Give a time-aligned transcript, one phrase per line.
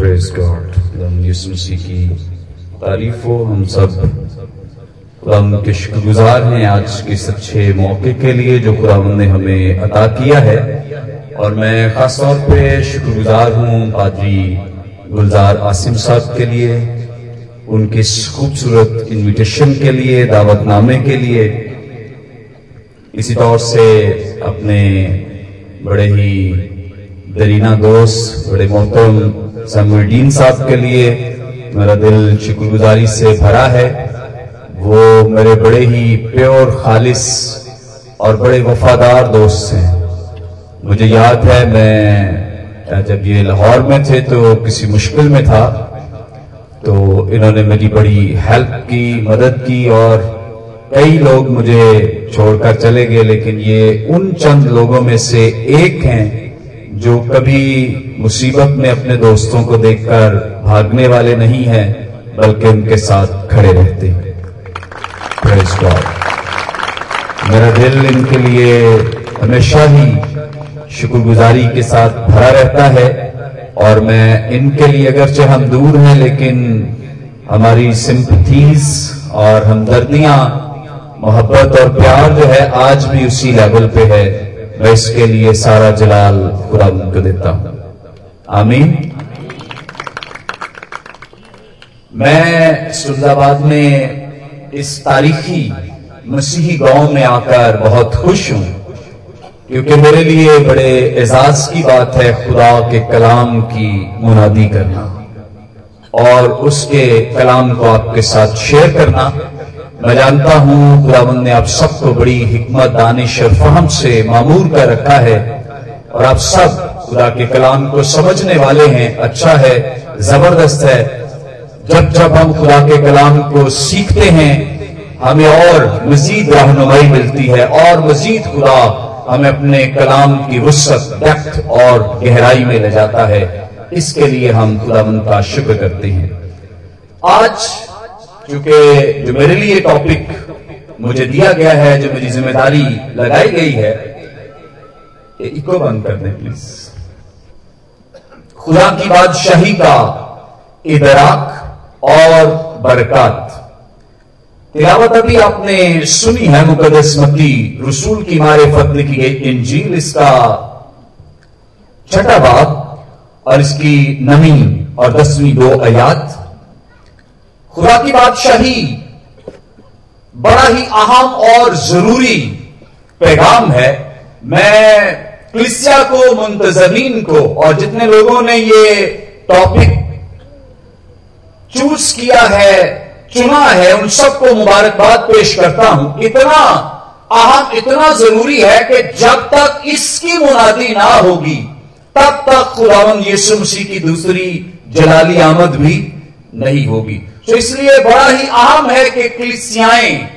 [0.00, 2.08] Praise God खुदाम यीशु मसीह की
[2.82, 3.96] तारीफ़ हो हम सब।
[5.20, 9.78] खुदाम के शुक्रगुजार हैं आज के इस अच्छे मौके के लिए जो खुदाम ने हमें
[9.78, 10.56] अता किया है।
[11.34, 14.58] और मैं खास तौर पे शुक्रगुजार हूँ पादरी
[15.12, 16.78] गुलजार आसिम साहब के लिए,
[17.68, 18.02] उनके
[18.38, 21.44] खूबसूरत इनविटेशन के लिए, दावतनामे के लिए।
[23.14, 23.86] इसी तौर से
[24.42, 24.80] अपने
[25.84, 26.52] बड़े ही
[27.38, 31.10] दरीना दोस्त, बड़े मोहतरम समुद्दीन साहब के लिए
[31.74, 33.88] मेरा दिल शुक्रगुजारी से भरा है।
[34.76, 37.22] वो मेरे बड़े ही प्योर, खालिस
[38.20, 39.88] और बड़े वफादार दोस्त हैं।
[40.84, 45.66] मुझे याद है मैं जब ये लाहौर में थे तो किसी मुश्किल में था।
[46.84, 46.94] तो
[47.30, 50.38] इन्होंने मेरी बड़ी हेल्प की, मदद की और
[50.94, 55.46] कई लोग मुझे छोड़कर चले गए, लेकिन ये उन चंद लोगों में से
[55.80, 56.49] एक हैं
[57.00, 63.48] जो कभी मुसीबत में अपने दोस्तों को देखकर भागने वाले नहीं हैं, बल्कि उनके साथ
[63.48, 64.34] खड़े रहते हैं।
[67.50, 68.98] मेरा दिल इनके लिए
[69.42, 70.10] हमेशा ही
[70.90, 73.08] शुक्रगुजारी के साथ भरा रहता है,
[73.76, 76.86] और मैं इनके लिए अगरचे हम दूर हैं, लेकिन
[77.50, 80.38] हमारी सिंपथीज और हमदर्दियाँ,
[81.20, 84.49] मोहब्बत और प्यार जो है, आज भी उसी लेवल पे है।
[84.80, 86.36] मैं इसके लिए सारा जलाल
[86.70, 87.72] खुदा को देता हूँ।
[88.50, 88.88] आमीन।
[92.14, 95.62] मैं सुल्लाबाद में इस तारीखी
[96.28, 98.64] मसीही गाँव में आकर बहुत खुश हूँ,
[99.68, 105.06] क्योंकि मेरे लिए बड़े एजाज की बात है खुदा के कलाम की मुनादी करना
[106.20, 109.28] और उसके कलाम को आपके साथ शेयर करना।
[110.02, 114.88] मैं जानता हूँ खुदाबंद ने आप सबको बड़ी हिकमत, दानिश और फहम से मामूर कर
[114.88, 115.38] रखा है
[116.14, 119.74] और आप सब खुदा के कलाम को समझने वाले हैं। अच्छा है,
[120.20, 121.02] ज़बरदस्त है।
[121.90, 124.54] जब जब हम खुदा के कलाम को सीखते हैं,
[125.24, 128.78] हमें और मजीद रहनुमाई मिलती है और मजीद खुदा
[129.28, 134.78] हमें अपने कलाम की वसत, डेप्थ और गहराई में ले जाता है। इसके लिए हम
[134.78, 136.30] खुदाबंद का शुक्र करते हैं।
[137.26, 137.70] आज
[138.50, 140.28] क्योंकि जो मेरे लिए टॉपिक
[141.00, 142.82] मुझे दिया गया है, जो मेरी ज़िम्मेदारी
[143.16, 143.92] लगाई गई है
[145.40, 146.64] इको बंद कर दें प्लीज़
[148.58, 149.94] खुदा की बादशाही का
[150.86, 152.46] इदराक और
[152.82, 153.56] बरकत।
[154.74, 155.78] तिलावत अभी आपने
[156.08, 160.32] सुनी है मुकदस मती रसूल की मारे फतल की गई इंजील, इसका
[162.10, 162.68] छठा बाब
[163.46, 164.58] और इसकी नवी
[164.98, 166.36] और दसवीं दो आयात।
[167.74, 168.82] खुदा की बादशाही
[170.34, 172.36] बड़ा ही अहम और ज़रूरी
[173.20, 173.90] पैगाम है।
[174.44, 175.14] मैं
[175.52, 179.04] क्लिसिया को, मुंतजमीन को और जितने लोगों ने ये
[179.48, 179.98] टॉपिक
[181.72, 182.76] चूज़ किया है,
[183.32, 186.62] चुना है, उन सबको मुबारकबाद पेश करता हूँ। इतना
[187.32, 191.56] अहम, इतना ज़रूरी है कि जब तक इसकी मुनादी ना होगी,
[192.16, 195.96] तब तक खुदावन यीशु मसीह की दूसरी जलाली आमद भी
[196.54, 197.20] नहीं होगी।
[197.50, 200.28] तो इसलिए बड़ा ही अहम है कि कलिसियाएँ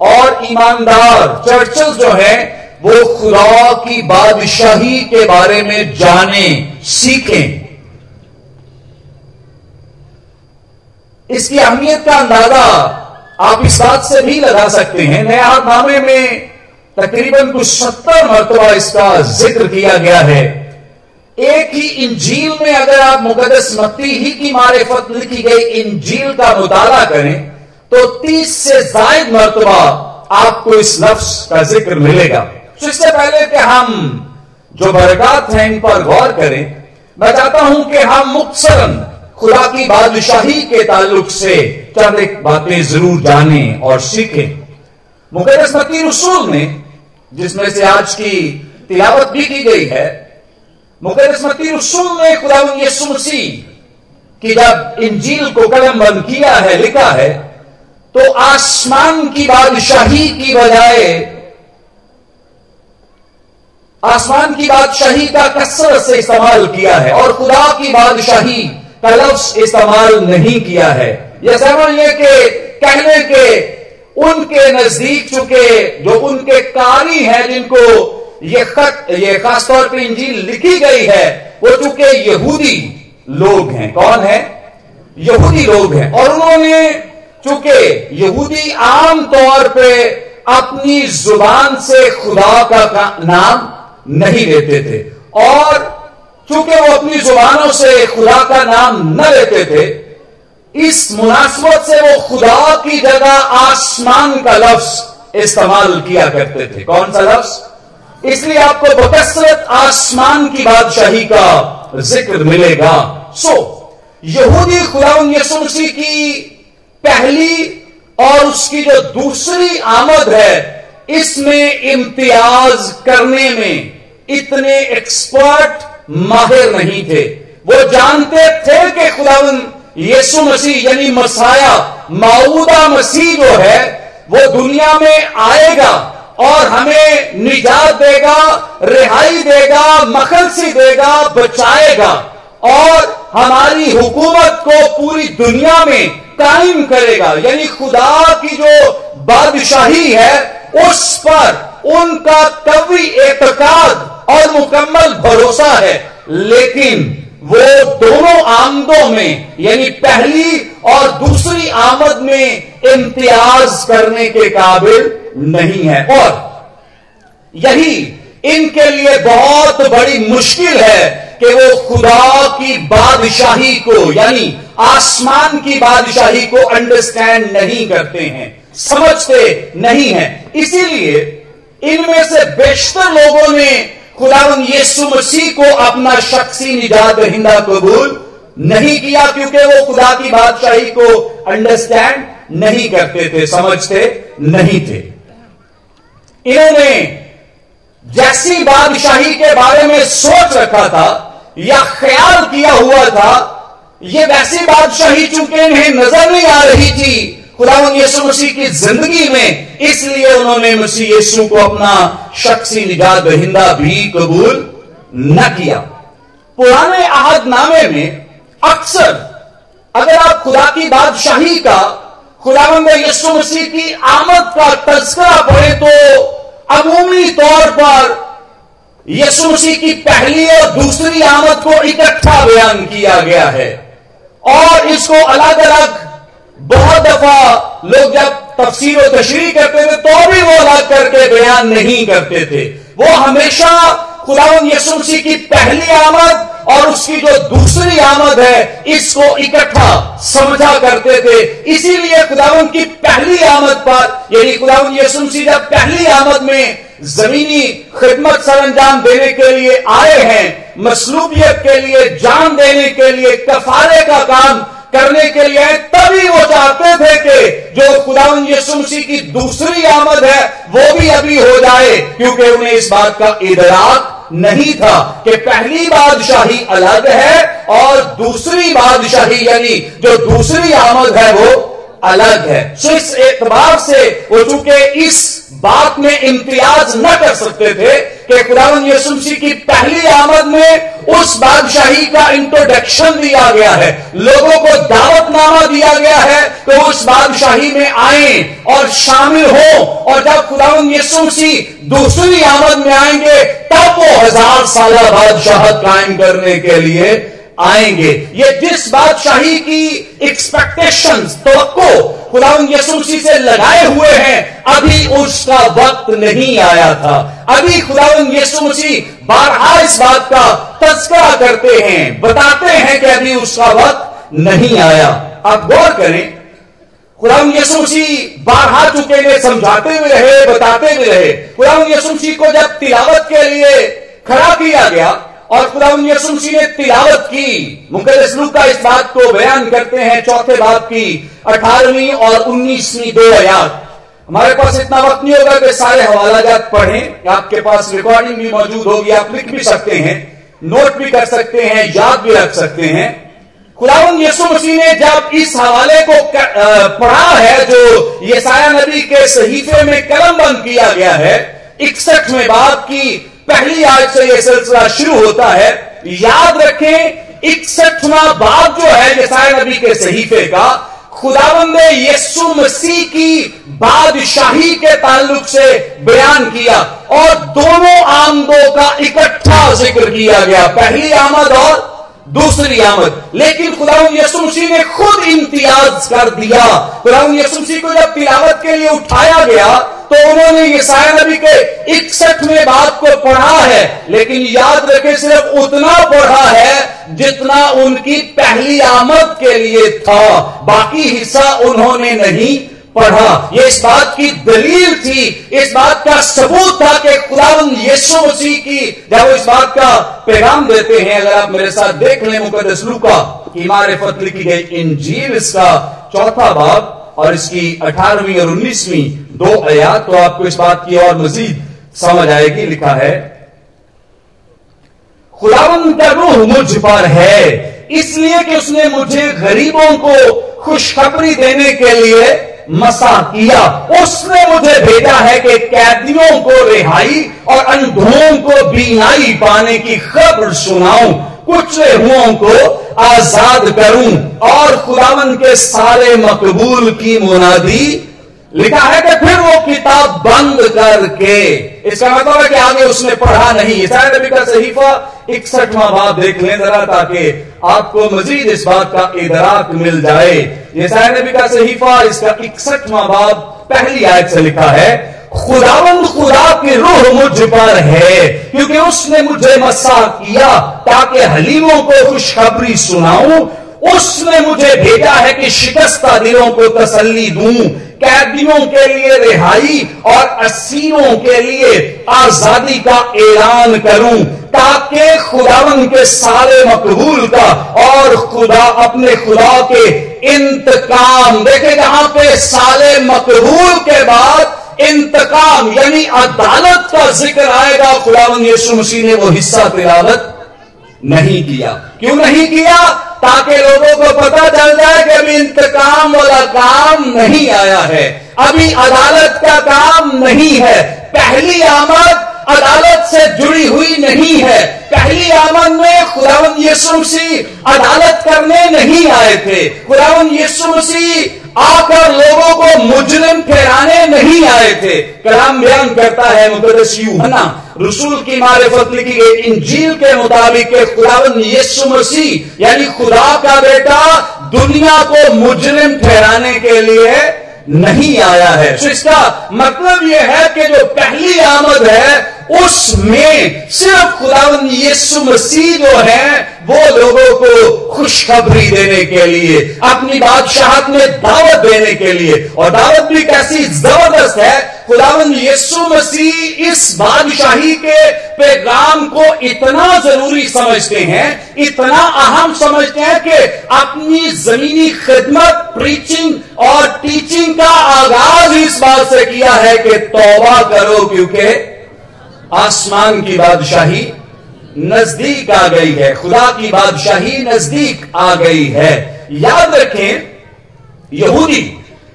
[0.00, 2.36] और ईमानदार चर्चेस जो है,
[2.82, 6.48] वो खुदा की बादशाही के बारे में जाने,
[6.84, 7.64] सीखें।
[11.30, 12.64] इसकी अहमियत का अंदाज़ा
[13.40, 16.50] आप इस बात से भी लगा सकते हैं। नया नामे में
[16.96, 20.63] तकरीबन कुछ सत्तर मरतबा इसका ज़िक्र किया गया है।
[21.38, 26.54] एक ही इंजील में अगर आप मुकदस मत्ती ही की मारेफत लिखी गई इंजील का
[26.58, 27.40] मुताला करें
[27.92, 29.80] तो तीस से जायद मरतबा
[30.32, 32.40] आपको इस लफ्ज का ज़िक्र मिलेगा।
[32.80, 33.90] तो इससे पहले कि हम
[34.74, 36.84] जो बरकत हैं इन पर गौर करें,
[37.16, 38.96] मैं चाहता हूँ कि हम मुख्तरन
[39.36, 41.56] खुदा की बादशाही के ताल्लुक से
[41.98, 44.58] चंद एक बातें ज़रूर जाने और सीखें।
[45.32, 46.66] मुकदस मत्ती रसूल ने,
[47.32, 48.36] जिसमें से आज की
[48.88, 50.23] तिलावत भी की गई है
[51.02, 53.50] मुकदस मत्ती रसूल ने खुदा यीशु मसीह
[54.42, 57.28] की जब इंजील को कलम बंद किया है लिखा है
[58.14, 61.02] तो आसमान की बादशाही की बजाय
[64.02, 68.62] आसमान की बादशाही का कसरत से इस्तेमाल किया है और खुदा की बादशाही
[69.02, 71.08] का लफ्ज इस्तेमाल नहीं किया है
[71.44, 72.34] यह समझिए कि
[72.80, 73.46] कहने के
[74.22, 75.66] उनके नज़दीक चुके
[76.04, 77.80] जो उनके कारी हैं जिनको
[78.42, 82.76] ये खत, ये खासतौर पर इंजील लिखी गई है, वो चूँकि यहूदी
[83.30, 84.38] लोग हैं। कौन है?
[85.18, 86.92] यहूदी लोग हैं। और उन्होंने
[87.44, 89.90] चूँकि यहूदी आम तौर पे
[90.50, 93.68] अपनी ज़ुबान से खुदा का नाम
[94.14, 95.02] नहीं लेते थे,
[95.40, 95.92] और
[96.48, 99.84] चूँकि वो अपनी जुबानों से खुदा का नाम न लेते थे,
[100.74, 107.12] इस मुनासबत से वो खुदा की जगह आसमान का लफ्ज इस्तेमाल किया करते थे। कौन
[107.12, 107.48] सा लफ्ज?
[108.24, 112.96] इसलिए आपको बकसरत आसमान की बादशाही का ज़िक्र मिलेगा।
[113.36, 113.54] सो
[114.22, 116.40] यहूदी खुदा यसु मसीह की
[117.04, 117.56] पहली
[118.18, 120.54] और उसकी जो दूसरी आमद है,
[121.10, 123.92] इसमें इम्तियाज़ करने में
[124.30, 127.22] इतने एक्सपर्ट माहिर नहीं थे।
[127.66, 129.62] वो जानते थे कि खुदावन
[129.98, 131.74] यीशु मसीह यानी मसाया,
[132.12, 133.78] माऊदा मसीह जो है,
[134.30, 135.92] वो दुनिया में आएगा।
[136.38, 142.30] और हमें निजात देगा, रिहाई देगा, मखलसी देगा, बचाएगा।
[142.62, 150.62] और हमारी हुकूमत को पूरी दुनिया में कायम करेगा। यानी खुदा की जो बादशाही है,
[150.90, 159.90] उस पर उनका कवि एतकाद और मुकम्मल भरोसा है। लेकिन वो दोनों आमदों में, यानी
[159.90, 166.32] पहली और दूसरी आमद में इम्तियाज़ करने के काबिल नहीं है। और
[167.54, 167.96] यही
[168.46, 175.78] इनके लिए बहुत बड़ी मुश्किल है कि वो खुदा की बादशाही को, यानी आसमान की
[175.78, 181.40] बादशाही को अंडरस्टैंड नहीं करते हैं, समझते नहीं है। इसीलिए
[181.82, 183.70] इनमें से बेशतर लोगों ने
[184.18, 188.20] खुदावन यीशु मसीह को अपना शख्सी निजात दहिंदा कबूल
[188.58, 191.08] नहीं किया, क्योंकि वो खुदा की बादशाही को
[191.46, 192.24] अंडरस्टैंड
[192.56, 194.00] नहीं करते थे, समझते
[194.40, 195.13] नहीं थे।
[196.46, 196.90] इन्होंने
[198.04, 201.08] जैसी बादशाही के बारे में सोच रखा था
[201.58, 203.30] या ख्याल किया हुआ था,
[204.04, 207.14] ये वैसी बादशाही चूँकि इन्हें नज़र नहीं आ रही थी
[207.56, 211.92] खुदावन यीशु मसीह की ज़िंदगी में, इसलिए उन्होंने मसीह यीशु को अपना
[212.36, 214.56] शख्सी निजात दहिंदा भी कबूल
[215.14, 215.78] न किया।
[216.58, 218.26] पुराने आहदनामे में
[218.62, 219.12] अक्सर
[219.94, 221.80] अगर आप खुदा की बादशाही का
[222.44, 225.92] खुदावंद यीशु मसीह की आमद का तस्करा पड़े तो
[226.74, 228.02] अमूमी तौर पर
[229.06, 233.70] यीशु मसीह की पहली और दूसरी आमद को इकट्ठा बयान किया गया है।
[234.42, 236.02] और इसको अलग अलग
[236.58, 237.40] बहुत दफ़ा
[237.84, 242.44] लोग जब तफसीर और तशरी करते थे तो भी वो अलग करके बयान नहीं करते
[242.46, 242.64] थे।
[242.98, 243.70] वो हमेशा
[244.26, 250.72] खुदावन यसु मसीह की पहली आमद और उसकी जो दूसरी आमद है, इसको इकट्ठा समझा
[250.78, 251.40] करते थे।
[251.72, 257.62] इसीलिए खुदावन की पहली आमद पर यदि खुदावन यसु मसीह जब पहली आमद में जमीनी
[258.00, 264.00] खिदमत सरंजाम देने के लिए आए हैं, मसलूबियत के लिए, जान देने के लिए, कफारे
[264.02, 264.62] का काम
[264.94, 270.24] करने के लिए, तभी वो चाहते थे कि जो खुदावन यसु मसीह की दूसरी आमद
[270.24, 275.36] है, वो भी अभी हो जाए, क्योंकि उन्हें इस बात का इदराक नहीं था कि
[275.36, 281.73] पहली बादशाही अलग है और दूसरी बादशाही यानी जो दूसरी आमद है वो
[282.04, 285.22] अलग है। सो इस एतबार से वो चूँकि इस
[285.62, 287.94] बात में इम्तियाज़ न कर सकते थे
[288.26, 294.58] कि खुदावन यसुमसी की पहली आमद में उस बादशाही का इंट्रोडक्शन दिया गया है। लोगों
[294.58, 298.32] को दावतनामा दिया गया है तो उस बादशाही में आए
[298.68, 301.52] और शामिल हो और जब खुदावन यसुमसी
[301.84, 307.14] दूसरी आमद में आएँगे, तब वो हज़ार साल बादशाह कायम करने के लिए
[307.58, 309.86] आएँगे। ये जिस बादशाही की
[310.22, 311.52] एक्सपेक्टेशन तो
[312.68, 319.26] यसुसी से लगाए हुए हैं, अभी उसका वक्त नहीं आया था। अभी खुदाउन यसु मसीह
[319.26, 325.08] बारहा इस बात का तस्करा करते हैं, बताते हैं कि अभी उसका वक्त नहीं आया।
[325.46, 326.32] आप गौर करें
[327.20, 332.36] खुदाउन यसु मसीह बारहा चुके ने समझाते हुए रहे, बताते हुए रहे। खुदाउन यसु मसीह
[332.36, 333.86] को जब तिलावत के लिए
[334.28, 335.10] खड़ा किया गया
[335.54, 340.84] और यसुमसी ने तिलावत की। मुकदसलू का इस बात को बयान करते हैं, चौथे बात
[340.84, 343.80] की, अठारहवीं और उन्नीसवीं दो आयात।
[344.28, 348.50] हमारे पास इतना वक्त नहीं होगा कि सारे हवाला जात पढ़ें। आपके पास रिकॉर्डिंग भी
[348.50, 350.16] मौजूद होगी, आप लिख भी सकते हैं
[350.62, 353.08] नोट भी कर सकते हैं, याद भी रख सकते हैं।
[353.78, 356.22] खुदावन यसु मसीह ने जब इस हवाले को
[356.98, 361.36] पढ़ा है, जो ये साया नबी के सहीफे में कलम बंद किया गया है,
[361.80, 365.70] इकसठ में बात की पहली आज से यह सिलसिला शुरू होता है।
[366.06, 370.66] याद रखें, इकसठवा बाब जो है जसाय नबी के सहीफे का
[371.12, 373.44] खुदाबंद यस्सु मसीह की
[373.80, 375.66] बादशाही के ताल्लुक से
[376.00, 376.78] बयान किया
[377.10, 381.92] और दोनों आमदों का इकट्ठा ज़िक्र किया गया। पहली आमद और
[382.32, 386.66] दूसरी आमद। लेकिन खुदाउन यसु मसीह ने खुद इम्तियाज़ कर दिया।
[387.02, 389.66] खुदाउन यसु मसीह को जब तिलावत के लिए उठाया गया
[390.14, 391.52] तो उन्होंने ईसाया नबी के
[391.92, 398.78] इकसठवें बात को पढ़ा है, लेकिन याद रखे, सिर्फ़ उतना पढ़ा है जितना उनकी पहली
[398.80, 402.56] आमद के लिए था। बाकी हिस्सा उन्होंने नहीं
[402.96, 408.26] पढ़ा। ये इस बात की दलील थी, इस बात का सबूत था कि खुदावन यीशु
[408.26, 408.80] मसीह की
[409.10, 409.90] जब वो इस बात का
[410.26, 415.36] पैगाम देते हैं। अगर आप मेरे साथ देख लें मुकदस की मारिफत लिखी गई इंजील
[415.36, 415.70] इसका
[416.14, 421.16] चौथा बाब और इसकी अठारहवीं और उन्नीसवीं दो आयात तो आपको इस बात की और
[421.18, 421.62] मजीद
[421.96, 423.12] समझ आएगी, लिखा है
[425.34, 430.14] खुदावन का रूह मुझ पर है, इसलिए कि उसने मुझे गरीबों को
[430.62, 432.28] खुशखबरी देने के लिए
[432.72, 433.60] मसा किया।
[433.94, 440.52] उसने मुझे भेजा है कि कैदियों को रिहाई और अंधों को बीनाई पाने की खबर
[440.54, 441.12] सुनाऊं।
[441.46, 442.54] कुचले हुओं को
[443.02, 444.10] आज़ाद करूँ
[444.44, 447.86] और खुदावन के सारे मकबूल की मुनादी
[448.54, 451.38] लिखा है कि फिर वो किताब बंद करके,
[451.88, 454.90] इसका मतलब है कि आगे उसने पढ़ा नहीं। ईसाया नबी का सहीफा
[455.30, 457.22] इकसठवा बात देख लें जरा, ताकि
[457.66, 460.36] आपको मजीद इस बात का इदराक मिल जाए।
[460.76, 463.34] ईसाया नबी का सहीफा इसका इकसठवा बाब
[463.70, 464.96] पहली आयत से लिखा है,
[465.34, 470.56] खुदावंद खुदा की रूह मुझ पर है, क्योंकि उसने मुझे मसा किया
[470.86, 473.46] ताकि हलीमों को खुशखबरी सुनाऊं।
[473.86, 477.64] उसने मुझे भेजा है कि शिकस्ता दिलों को तसल्ली दूँ।
[478.04, 481.74] कैदियों के लिए रिहाई और असीरों के लिए
[482.12, 487.46] आज़ादी का ऐलान करूँ, ताकि खुदावन के सारे मकबूल का
[487.84, 489.84] और खुदा अपने खुदा के
[490.34, 498.44] इंतकाम, देखे जहाँ पे साले मकबूल के बाद इंतकाम, यानी अदालत का ज़िक्र आएगा, खुदावन
[498.44, 500.30] यीशु मसीह ने वो हिस्सा तिलावत
[501.04, 502.76] नहीं किया। क्यों नहीं किया?
[503.24, 508.72] ताकि लोगों को पता चल जाए कि अभी इंतकाम वाला काम नहीं आया है। अभी
[508.72, 510.82] अदालत का काम नहीं है।
[511.14, 518.20] पहली आमद अदालत से जुड़ी हुई नहीं है। पहली आमद में खुदावन यीशु मसीह अदालत
[518.24, 525.00] करने नहीं आए थे। खुदावन यीशु मसीह आकर लोगों को मुजरिम ठहराने नहीं आए थे।
[525.24, 527.42] कलाम बयान करता है मुकदस यूहना
[527.80, 534.00] रसूल की मारिफत लिखी गई। इंजील के मुताबिक खुदावन यीशु मसीह, यानी खुदा का बेटा,
[534.54, 537.14] दुनिया को मुजरिम ठहराने के लिए
[537.68, 544.18] नहीं आया है। तो इसका मतलब यह है कि जो पहली आमद है उसमें सिर्फ़
[544.18, 551.20] खुदावन यीशु मसीह जो है, वो लोगों को खुशखबरी देने के लिए, अपनी बादशाहत में
[551.20, 557.74] दावत देने के लिए। और दावत भी कैसी ज़बरदस्त है, खुदावन यीशु मसीह इस बादशाही
[557.74, 563.36] के पैगाम को इतना ज़रूरी समझते हैं, इतना अहम समझते हैं कि
[563.76, 570.60] अपनी जमीनी खिदमत प्रीचिंग और टीचिंग का आगाज़ इस बात से किया है कि तौबा
[570.70, 571.73] करो, क्योंकि
[572.54, 574.06] आसमान की बादशाही
[574.78, 578.92] नज़दीक आ गई है। खुदा की बादशाही नज़दीक आ गई है।
[579.32, 580.22] याद रखें,
[581.12, 581.62] यहूदी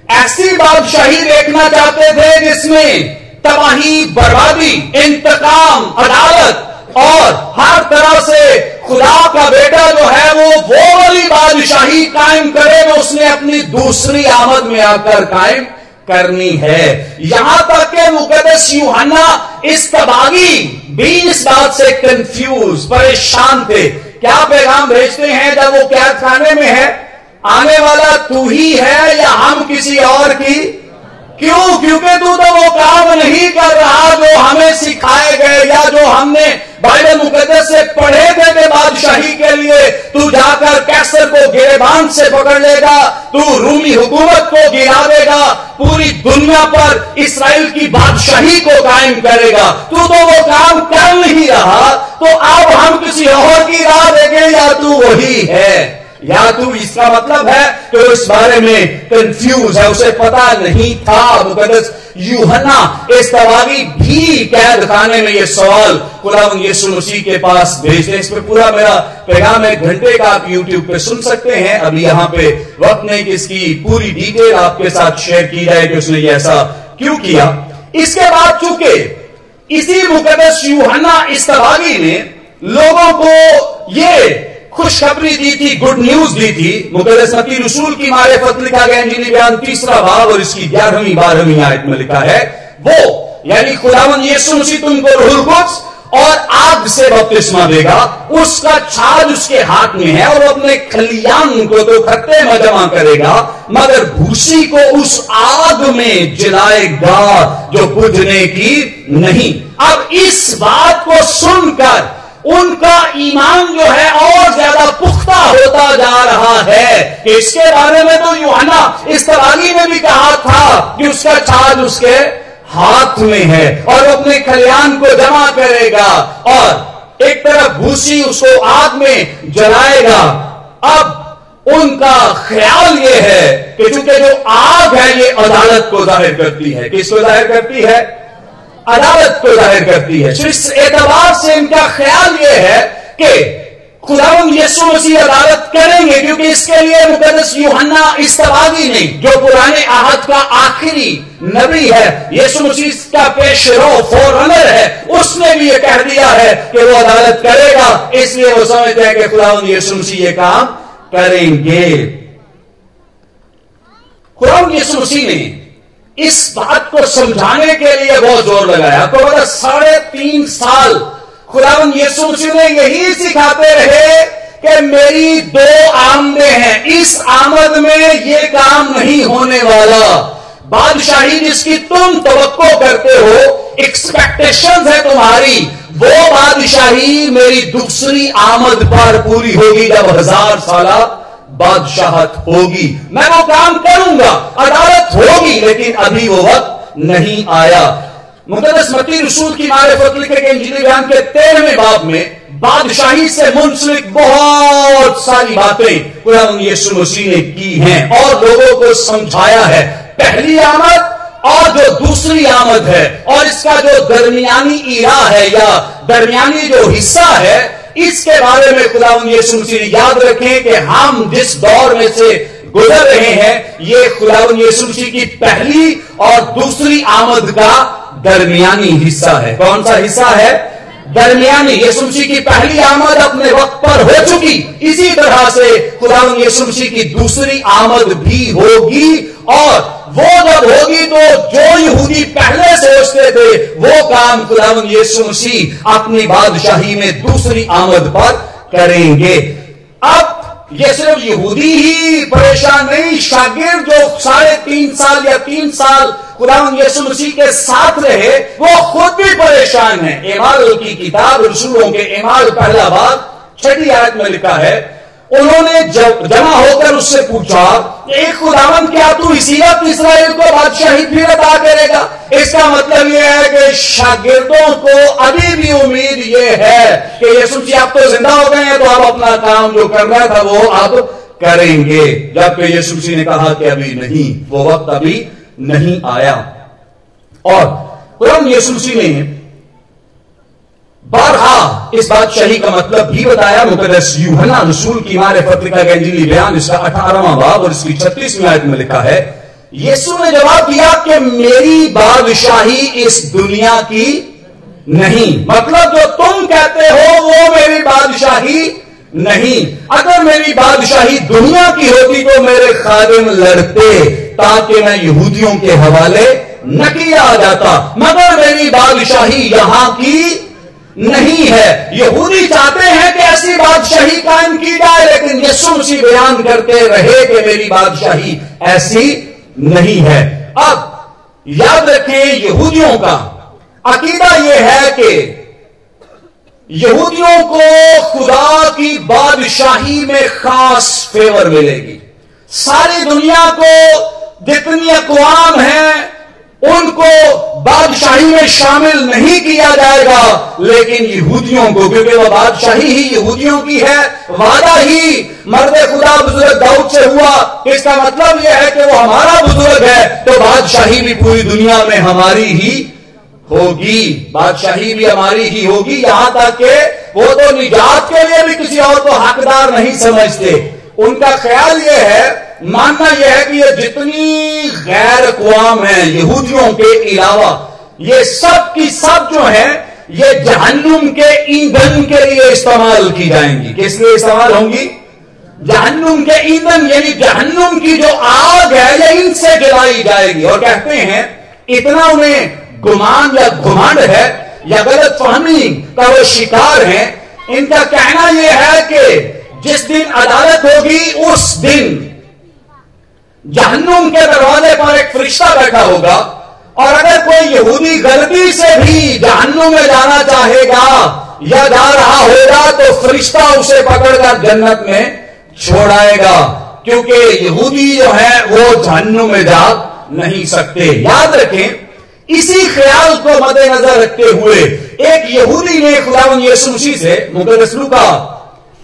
[0.09, 6.65] ऐसी बादशाही देखना चाहते थे जिसमें तबाही, बर्बादी, इंतकाम, अदालत
[6.97, 12.81] और हर तरह से खुदा का बेटा जो है वो वो वाली बादशाही कायम करे,
[12.87, 15.65] वो उसने अपनी दूसरी आमद में आकर कायम
[16.09, 20.55] करनी है। यहाँ तक के मुकदस यूहन्ना इस तबागी
[20.91, 23.87] भी इस बात से कंफ्यूज परेशान थे।
[24.19, 26.87] क्या पैगाम भेजते हैं जब वो कैद खाने में है?
[27.45, 30.55] आने वाला तू ही है या हम किसी और की?
[31.39, 31.79] क्यों?
[31.79, 36.47] क्योंकि तू तो वो काम नहीं कर रहा जो हमें सिखाए गए या जो हमने
[36.83, 37.17] बाइबल
[41.59, 42.97] कैसर बाँध से पकड़ लेगा,
[43.33, 45.45] तू रूमी हुकूमत को गिरा देगा,
[45.77, 51.47] पूरी दुनिया पर इसराइल की बादशाही को कायम करेगा। तू तो वो काम कर नहीं
[51.47, 51.89] रहा
[52.19, 55.98] तो अब हम किसी और की राह देखें या तू वही है?
[56.23, 61.43] या तू इसका मतलब है वो इस बारे में कंफ्यूज है, उसे पता नहीं था
[61.43, 67.79] मुकदस यूहना इस तबागी भी कैद खाने में ये सवाल खुदावन यीशु मसीह के पास
[67.83, 68.95] भेजते इस पर पूरा मेरा
[69.27, 73.23] पैगाम एक घंटे का आप यूट्यूब पे सुन सकते हैं। अभी यहाँ पे वक्त नहीं
[73.25, 76.61] कि इसकी पूरी डिटेल आपके साथ शेयर की जाए कि उसने ये ऐसा
[76.99, 77.47] क्यों किया।
[77.95, 78.93] इसके बाद चूँकि
[79.69, 82.17] इसी मुकदस यूहना इस तबागी ने
[82.75, 84.17] लोगों को ये
[84.79, 88.99] खुशखबरी दी थी गुड न्यूज़ दी थी। मुकदस मकी रसूल की मारे फत लिखा गया
[88.99, 92.41] इंजीली बयान तीसरा भाव और इसकी ग्यारहवीं, बारहवीं आयत में लिखा है।
[92.81, 95.77] वो, यानी खुदावन यीशु मसीह तुमको रूहुल कुछ
[96.13, 97.97] और आग से बपतिस्मा देगा।
[98.41, 103.33] उसका छाज उसके हाथ में है और अपने खलियान को तो खत्ते में जमा करेगा,
[103.71, 111.23] मगर भूसी को उस आग में जलाएगा जो बुझने की नहीं। अब इस बात को
[111.25, 112.17] सुनकर
[112.47, 118.35] उनका ईमान जो है और ज़्यादा पुख्ता होता जा रहा है। इसके बारे में तो
[118.35, 122.15] युहाना इस तबाली में भी कहा था कि उसका छाज उसके
[122.71, 126.07] हाथ में है और अपने कल्याण को जमा करेगा
[126.47, 130.21] और एक तरफ़ भूसी उसको आग में जलाएगा।
[130.87, 131.15] अब
[131.73, 132.17] उनका
[132.47, 137.19] ख्याल यह है कि चूँकि जो आग है, ये अदालत को ज़ाहिर करती है। किसको
[137.19, 137.97] ज़ाहिर करती है?
[138.89, 142.81] अदालत को ज़ाहिर करती है। इस एतबार से इनका ख्याल यह है
[143.21, 143.57] कि
[143.99, 150.25] खुदावन यीशु मसीह अदालत करेंगे, क्योंकि इसके लिए मुकदस यूहन्ना इस्तवादी नहीं, जो पुराने आहद
[150.27, 151.09] का आखिरी
[151.43, 156.83] नबी है। यीशु मसीह का पेशरो फॉरनर है। उसने भी ये कह दिया है कि
[156.83, 160.65] वो अदालत करेगा। इसलिए वो समझते हैं कि खुदावन यीशु मसीह ये काम
[161.13, 161.85] करेंगे।
[164.39, 165.39] खुदावन यीशु मसीह ने
[166.19, 170.93] इस बात को समझाने के लिए बहुत ज़ोर लगाया। तो मतलब साढ़े तीन साल
[171.51, 174.25] खुदावन यीशु मसीह ने यही सिखाते रहे
[174.61, 180.05] कि मेरी दो आमदे हैं, इस आमद में ये काम नहीं होने वाला।
[180.67, 182.35] बादशाही जिसकी तुम तो
[182.79, 185.59] करते हो एक्सपेक्टेशन है तुम्हारी,
[185.93, 190.85] वो बादशाही मेरी दूसरी आमद पर पूरी होगी जब हज़ार साल
[191.59, 194.31] बादशाहत होगी। मैं वो काम करूँगा
[195.15, 197.85] होगी, लेकिन अभी वो वक्त नहीं आया।
[198.49, 203.51] मुकदस मती रसूल की मारे लिखे के इंजीनियर बयान के तेरहवें बाब में बादशाही से
[203.53, 209.85] मुंसलिक बहुत सारी बातें कुरान यीशु मसीह ने की हैं और लोगों को समझाया है।
[210.19, 215.67] पहली आमद और जो दूसरी आमद है, और इसका जो दरमियानी इरा है या
[216.07, 217.57] दरमियानी जो हिस्सा है,
[217.97, 222.33] इसके बारे में खुदा यीशु मसीह याद रखें कि हम जिस दौर में से
[222.73, 227.71] गुजर रहे हैं, ये खुदा यीशु मसीह की पहली और दूसरी आमद का
[228.25, 230.51] दरमियानी हिस्सा है। कौन सा हिस्सा है?
[231.09, 236.21] दरमियानी यीशु मसीह की पहली आमद अपने वक्त पर हो चुकी। इसी तरह से खुदा
[236.39, 239.15] यीशु मसीह की दूसरी आमद भी होगी
[239.49, 245.91] और वो जब होगी तो जो यहूदी पहले सोचते थे, वो काम खुदावन यीशु मसीह
[245.93, 248.31] अपनी बादशाही में दूसरी आमद पर
[248.71, 249.35] करेंगे।
[250.03, 250.38] अब
[250.73, 256.57] ये सिर्फ़ यहूदी ही परेशान नहीं शागिर जो साढ़े तीन साल या तीन साल खुदा
[256.75, 262.03] यीशु मसीह के साथ रहे, वो खुद भी परेशान है। इमाल की किताब रसूलों के
[262.19, 264.98] इमाल पहला बात छठी आयत में लिखा है
[265.31, 267.63] उन्होंने जमा होकर उससे पूछा
[268.11, 272.01] एक खुदावन क्या तू इसी वक्त इसराइल को बादशाही फिर अदा करेगा?
[272.33, 277.71] इसका मतलब यह है कि शागिर्दों को अभी भी उम्मीद यह है कि यीशु जी,
[277.73, 280.67] आप तो ज़िंदा हो गए हैं तो आप अपना काम जो कर रहा था, वो
[280.69, 280.91] आप
[281.43, 285.27] करेंगे। जबकि यीशु जी ने कहा कि अभी नहीं, वो वक्त अभी
[285.61, 286.35] नहीं आया।
[287.45, 289.07] और यीशु ने
[291.09, 296.25] बारहा इस बादशाही का मतलब भी बताया मुकदस यूहना रसूल की मारे पत्रिका का इंजीली
[296.25, 299.19] बयान, इसका अठारहवा बाब और इसकी छत्तीसवीं आयत में लिखा है,
[299.75, 304.07] यीशु ने जवाब दिया कि मेरी बादशाही इस दुनिया की
[304.89, 308.61] नहीं। मतलब जो तुम कहते हो, वो मेरी बादशाही
[309.17, 309.57] नहीं।
[309.91, 316.27] अगर मेरी बादशाही दुनिया की होती तो मेरे खादिम लड़ते, ताकि मैं यहूदियों के हवाले
[316.67, 320.45] न किया जाता। मगर मेरी बादशाही यहाँ की
[320.97, 326.43] नहीं है। यहूदी चाहते हैं कि ऐसी बादशाही कायम की जाए, लेकिन यीशु मसीह बयान
[326.43, 330.95] करते रहे कि मेरी बादशाही ऐसी नहीं है। अब
[331.47, 333.35] याद रखें यहूदियों का।
[333.85, 335.35] अकीदा यह है कि
[336.71, 342.13] यहूदियों को खुदा की बादशाही में खास फेवर मिलेगी।
[342.51, 343.99] सारी दुनिया को
[344.45, 346.18] जितनी अकवाम है
[346.61, 347.09] उनको
[347.61, 353.77] बादशाही में शामिल नहीं किया जाएगा, लेकिन यहूदियों को, क्योंकि वह बादशाही ही यहूदियों की
[353.79, 353.99] है,
[354.31, 359.41] वादा ही मर्द खुदा बुज़ुर्ग दाऊद से हुआ। इसका मतलब यह है कि वो हमारा
[359.41, 362.73] बुज़ुर्ग है तो बादशाही भी पूरी दुनिया में हमारी ही
[363.51, 364.01] होगी।
[364.33, 366.75] बादशाही भी हमारी ही होगी। यहाँ तक के
[367.13, 370.51] वो तो निजात के लिए भी किसी और को हकदार नहीं समझते।
[370.99, 377.17] उनका ख्याल यह है मानना यह है कि ये जितनी गैर अकवाम है, यहूदियों के
[377.17, 377.65] अलावा,
[378.01, 383.83] ये सब की सब जो है, ये जहन्नुम के ईंधन के लिए इस्तेमाल की जाएँगी।
[383.83, 385.05] किस लिए इस्तेमाल होंगी?
[385.63, 390.95] जहन्नुम के ईंधन, यानी जहन्नुम की जो आग है, ये इनसे जलाई जाएगी। और कहते
[390.95, 397.83] हैं, इतना उन्हें गुमान या घुमांड है, या गलत फहमी का वो शिकार है, इनका
[397.83, 399.33] कहना यह है कि
[399.69, 402.05] जिस दिन अदालत होगी, उस दिन
[403.45, 406.15] जहन्नुम के दरवाजे पर एक फरिश्ता बैठा होगा,
[406.77, 410.85] और अगर कोई यहूदी गलती से भी जहन्नुम में जाना चाहेगा
[411.43, 415.03] या जा रहा होगा तो फरिश्ता उसे पकड़कर जन्नत में
[415.57, 416.37] छोड़ाएगा,
[416.85, 417.13] क्योंकि
[417.45, 419.61] यहूदी जो है, वो जहन्नुम में जा
[420.13, 421.87] नहीं सकते। याद रखें,
[422.29, 428.09] इसी ख्याल को मद्देनजर रखते हुए एक यहूदी ने खुदावन यीशु से मुकदस लूका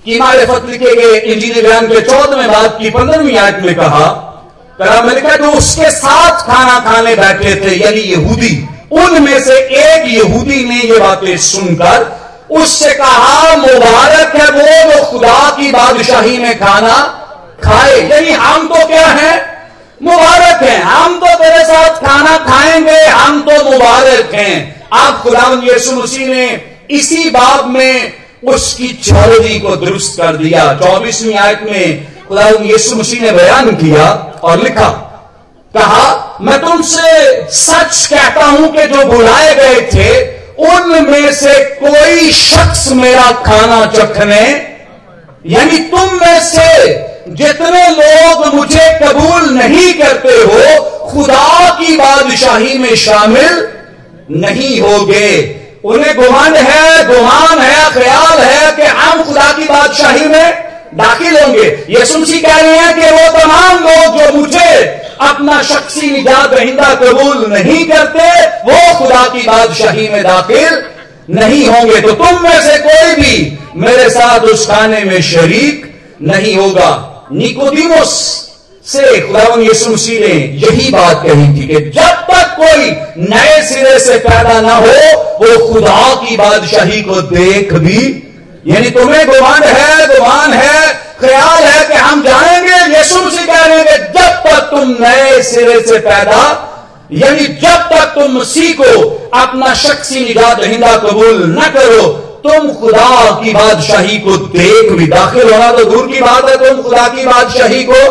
[0.05, 4.05] की मारिफत लिखे गए इंजीनियर के चौदहवें बात की पंद्रहवीं आयत में कहा
[4.81, 10.75] लिखा जो उसके साथ खाना खाने बैठे थे, यानी यहूदी। उनमें से एक यहूदी ने
[10.75, 17.21] ये बातें सुनकर उससे कहा, मुबारक है वो जो खुदा की बादशाही में खाना
[17.63, 19.55] खाए। यानी हम तो क्या है?
[20.03, 25.91] मुबारक है। हम तो तेरे साथ खाना खाएँगे। हम तो मुबारक हैं। आप खुदा यीशु
[25.91, 26.61] मसीह ने
[26.91, 28.13] इसी बाब में
[28.47, 34.05] उसकी थियोलॉजी को दुरुस्त कर दिया। चौबीसवीं आयत में खुदावन यीशु मसीह ने बयान किया
[34.43, 34.89] और लिखा,
[35.73, 40.09] कहा, मैं तुमसे सच कहता हूँ कि जो बुलाए गए थे,
[40.65, 44.41] उनमें से कोई शख्स मेरा खाना चखने,
[45.45, 46.71] यानी तुम में से
[47.29, 53.67] जितने लोग मुझे कबूल नहीं करते हो, खुदा की बादशाही में शामिल
[54.31, 55.29] नहीं होगे।
[55.85, 60.64] उन्हें गुमान है गुमान है, ख्याल है कि हम खुदा की बादशाही में
[60.97, 64.83] दाखिल होंगे। ये सुनसी कह रहे हैं कि वो तमाम लोग जो मुझे
[65.21, 68.29] अपना शख्सी निजात रहिंदा कबूल नहीं करते,
[68.61, 70.81] वो खुदा की बादशाही में दाखिल
[71.29, 76.55] नहीं होंगे। तो तुम में से कोई भी मेरे साथ उस खाने में शरीक नहीं
[76.55, 76.91] होगा।
[77.33, 78.11] निकोदिमोस
[78.85, 82.91] से खुदावन यीशु मसीह ने यही बात कही थी कि जब तक कोई
[83.29, 84.93] नए सिरे से पैदा ना हो,
[85.39, 88.24] वो खुदा की बादशाही को देख भी
[88.65, 93.77] यानी तुम्हें गुमान है गुमान है, ख्याल है कि हम जाएँगे, यीशु मसीह कह रहे
[93.79, 96.41] हैं जब तक तुम नए सिरे से पैदा,
[97.13, 102.07] यानी जब तक तुम मसीह को अपना शख्सी निजात दहिंदा कबूल न करो,
[102.43, 106.81] तुम खुदा की बादशाही को देख भी दाखिल होना तो दूर की बात है, तुम
[106.83, 108.01] खुदा की बादशाही को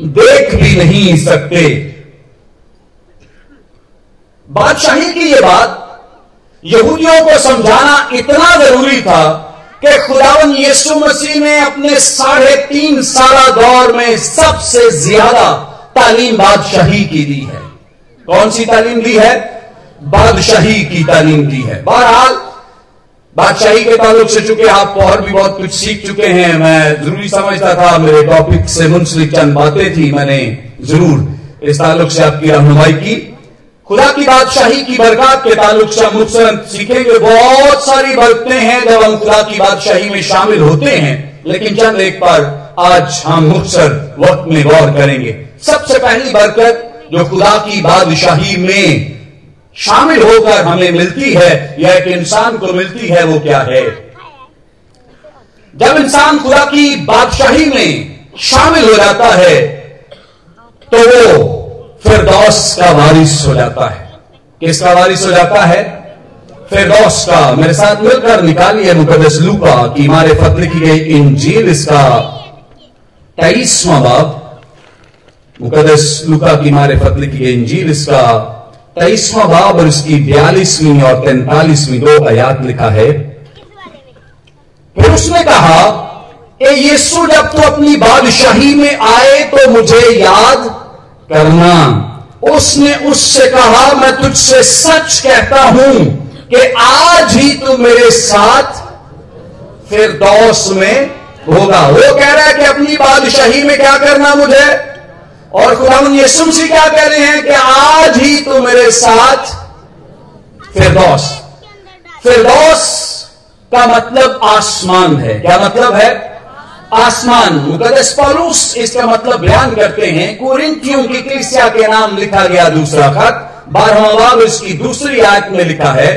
[0.00, 1.68] देख भी नहीं सकते।
[4.48, 5.78] बादशाही की यह बात,
[6.64, 9.48] यहूदियों को समझाना इतना ज़रूरी था
[9.82, 15.50] कि खुदावन यीशु मसीह ने अपने साढ़े तीन साल दौर में सबसे ज़्यादा
[15.96, 17.60] तालीम बादशाही की दी है।
[18.28, 19.34] कौन सी तालीम दी है?
[20.04, 22.36] बादशाही की तालीम दी है। बहरहाल,
[23.36, 27.28] बादशाही के ताल्लुक से चुके आप और भी बहुत कुछ सीख चुके हैं, मैं ज़रूरी
[27.28, 30.40] समझता था, मेरे टॉपिक से मुंसलिक चंद बातें थी, मैंने
[30.84, 33.31] ज़रूर इस ताल्लुक से आपकी रहनुमाई की।
[33.86, 38.84] खुदा की बादशाही की बरकत के ताल्लुक से हम मुख्तर सीखेंगे। बहुत सारी बरकतें हैं
[38.84, 43.44] जब हम खुदा की बादशाही में शामिल होते हैं, लेकिन चंद एक पर आज हम
[43.44, 49.20] मुख्तर वक्त में गौर करेंगे। सबसे पहली बरकत जो खुदा की बादशाही में
[49.76, 53.84] शामिल होकर हमें मिलती है, या एक इंसान को मिलती है, वो क्या है?
[55.74, 59.60] जब इंसान खुदा की बादशाही में शामिल हो जाता है
[60.92, 61.61] तो वो
[62.06, 64.12] फिरदौस का वारिस हो जाता है।
[64.60, 65.82] किसका वारिस हो जाता है?
[66.70, 72.20] फिरदौस का। मेरे साथ मिलकर निकालिए मुकदस लूका की मारे फत लिखी गई इंजील इसका।
[73.40, 74.60] तेईसवां बाब।
[75.62, 78.22] मुकदस लुका की मारे फत लिखी गई इंजील इसका।
[79.00, 83.12] तेईसवां बाब और इसकी बयालीसवीं और तैतालीसवीं दो आयात लिखा है।
[84.96, 86.08] फिर उसने कहा,
[86.62, 90.81] ए यीशु, जब तू अपनी बादशाही में आए तो मुझे याद
[91.34, 92.08] करना।
[92.56, 95.94] उसने उससे कहा, मैं तुझसे सच कहता हूँ
[96.54, 98.82] कि आज ही तू मेरे साथ
[99.90, 101.10] फिर दौस में
[101.48, 104.92] होगा। वो कह रहा है कि अपनी बादशाही में क्या करना मुझे?
[105.54, 109.36] और खुदावन यीशु सी क्या कह रहे हैं कि आज ही तू मेरे साथ
[110.74, 111.40] फिरदौस।
[112.22, 113.12] फिरदौस
[113.72, 116.31] का मतलब आसमान है। क्या मतलब है?
[116.92, 122.68] आसमान मुकदस पौलुस इसका मतलब बयान करते हैं, कुरिंथियों की कलिसिया के नाम लिखा गया
[122.68, 126.10] दूसरा खत, बारहवा बाब, इसकी दूसरी आयत में लिखा है।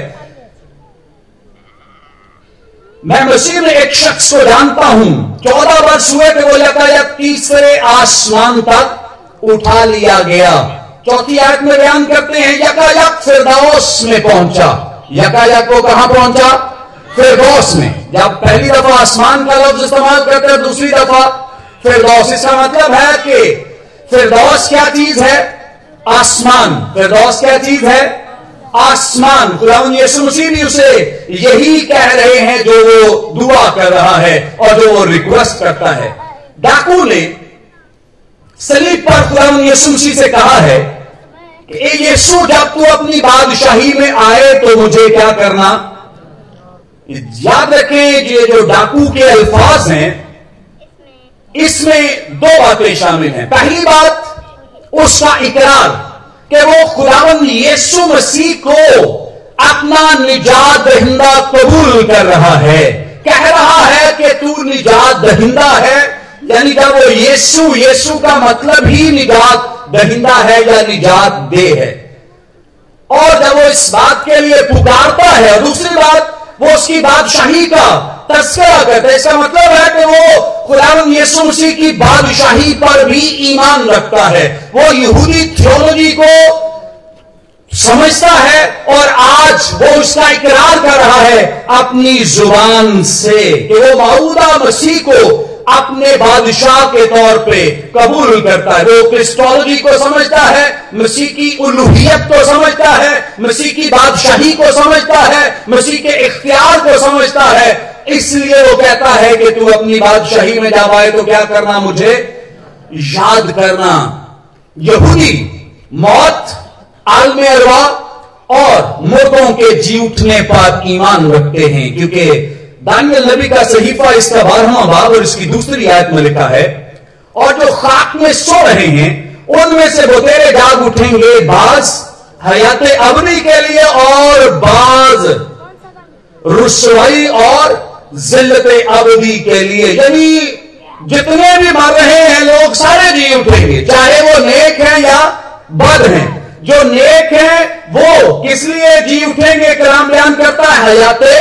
[3.03, 7.77] मैं मसीह में एक शख्स को जानता हूँ, चौदह वर्ष हुए थे, वो यातायात तीसरे
[7.77, 10.53] आसमान तक उठा लिया गया।
[11.07, 14.69] चौथी आयत में बयान करते हैं यकायक फिरदौस में पहुँचा।
[15.13, 16.71] यकायक को कहाँ पहुँचा?
[17.15, 21.25] फिरदौस में। जब पहली दफ़ा आसमान का लफ्ज इस्तेमाल करते हैं, दूसरी दफ़ा
[21.83, 23.53] फिरदौस इसका मतलब है कि
[24.09, 25.37] फिरदौस क्या चीज़ है?
[26.09, 28.25] आसमान। फिरदौस क्या चीज़ है?
[28.75, 30.89] आसमान। खुदावन यीशु मसीह भी उसे
[31.29, 35.91] यही कह रहे हैं जो वो दुआ कर रहा है और जो वो रिक्वेस्ट करता
[35.91, 36.15] है।
[36.59, 37.21] डाकू ने
[38.59, 40.79] सलीब पर खुदावन यीशु मसीह से कहा है
[41.71, 45.91] कि यीशु, जब तू अपनी बादशाही में आए तो मुझे क्या करना?
[47.09, 50.09] याद रखें ये जो डाकू के अल्फाज हैं,
[51.55, 55.89] इसमें दो बातें शामिल हैं। पहली बात, उसका इकरार
[56.51, 58.73] कि वो खुदावन यीशु मसीह को
[59.61, 62.83] अपना निजात दहिंदा कबूल कर रहा है।
[63.27, 66.01] कह रहा है कि तू निजात दहिंदा है,
[66.51, 71.91] यानी कि वो यीशु यीशु का मतलब ही निजात दहिंदा है या निजात दे है?
[73.09, 78.11] और जब वो इस बात के लिए पुकारता है, दूसरी बात वो उसकी बादशाही का।
[78.31, 83.19] तस्करा करता है। इसका मतलब है कि वो खुदावन यीशु मसीह की बादशाही पर भी
[83.51, 86.63] ईमान रखता है। वो यहूदी थियोलॉजी को
[87.71, 93.97] समझता है और आज वो उसका इकरार कर रहा है अपनी ज़ुबान से कि वो
[93.99, 100.41] मऊदा मसीह को अपने बादशाह के तौर पे कबूल करता है। वो क्रिस्टोलॉजी को समझता
[100.41, 106.25] है, मसीह की उलूहियत को समझता है, मसीह की बादशाही को समझता है, मसीह के
[106.25, 111.11] इख्तियार को समझता है। इसलिए वो कहता है कि तू अपनी बादशाही में जा पाए
[111.11, 112.13] तो क्या करना मुझे?
[112.93, 113.91] याद करना।
[114.77, 115.33] यहूदी
[115.93, 116.45] मौत,
[117.07, 117.81] आलम अरवा
[118.51, 122.25] और मुर्दों के जी उठने पर ईमान रखते हैं, क्योंकि
[122.85, 126.65] दानियल नबी का सहीफा इसका बारहवा बाब और इसकी दूसरी आयत में लिखा है,
[127.35, 129.11] और जो खाक में सो रहे हैं,
[129.55, 131.93] उनमें से वो तेरे जाग उठेंगे बाज
[132.43, 135.25] हयात अबनी के लिए और बाज
[136.51, 137.73] रुसवाई और
[138.21, 140.27] जिल्लत अबदी के लिए। यानी
[141.09, 145.19] जितने भी मर रहे हैं लोग सारे जी उठेंगे, चाहे वो नेक हैं या
[145.73, 146.27] बद हैं।
[146.63, 149.73] जो नेक हैं वो किस लिए जी उठेंगे?
[149.75, 151.33] कलाम बयान करता है, हयाते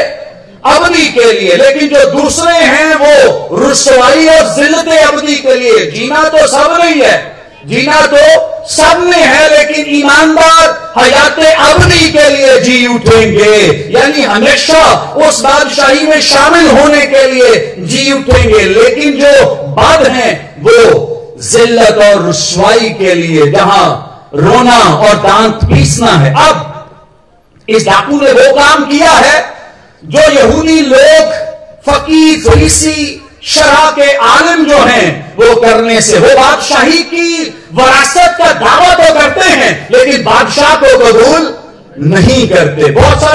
[0.65, 6.23] अवधि के लिए, लेकिन जो दूसरे हैं वो रुसवाई और जिल्लत अवधि के लिए। जीना
[6.29, 7.17] तो सब नहीं है,
[7.67, 8.23] जीना तो
[8.69, 14.83] सब में है, लेकिन ईमानदार हयात अवधि के लिए जी उठेंगे। यानी हमेशा
[15.19, 19.33] उस बादशाही में शामिल होने के लिए जी उठेंगे। लेकिन जो
[19.79, 26.71] बद हैं, वो जिल्लत और रुसवाई के लिए, जहाँ रोना और दांत पीसना है। अब
[27.69, 29.54] इस डाकू ने वो काम किया है
[30.05, 31.33] जो यहूदी लोग
[31.87, 38.53] फकीर फरीसी, शराब के आलम जो हैं, वो करने से वो बादशाही की वरासत का
[38.53, 41.55] दावा तो करते हैं, लेकिन बादशाह को कबूल
[41.99, 43.33] नहीं करते। बहुत सारे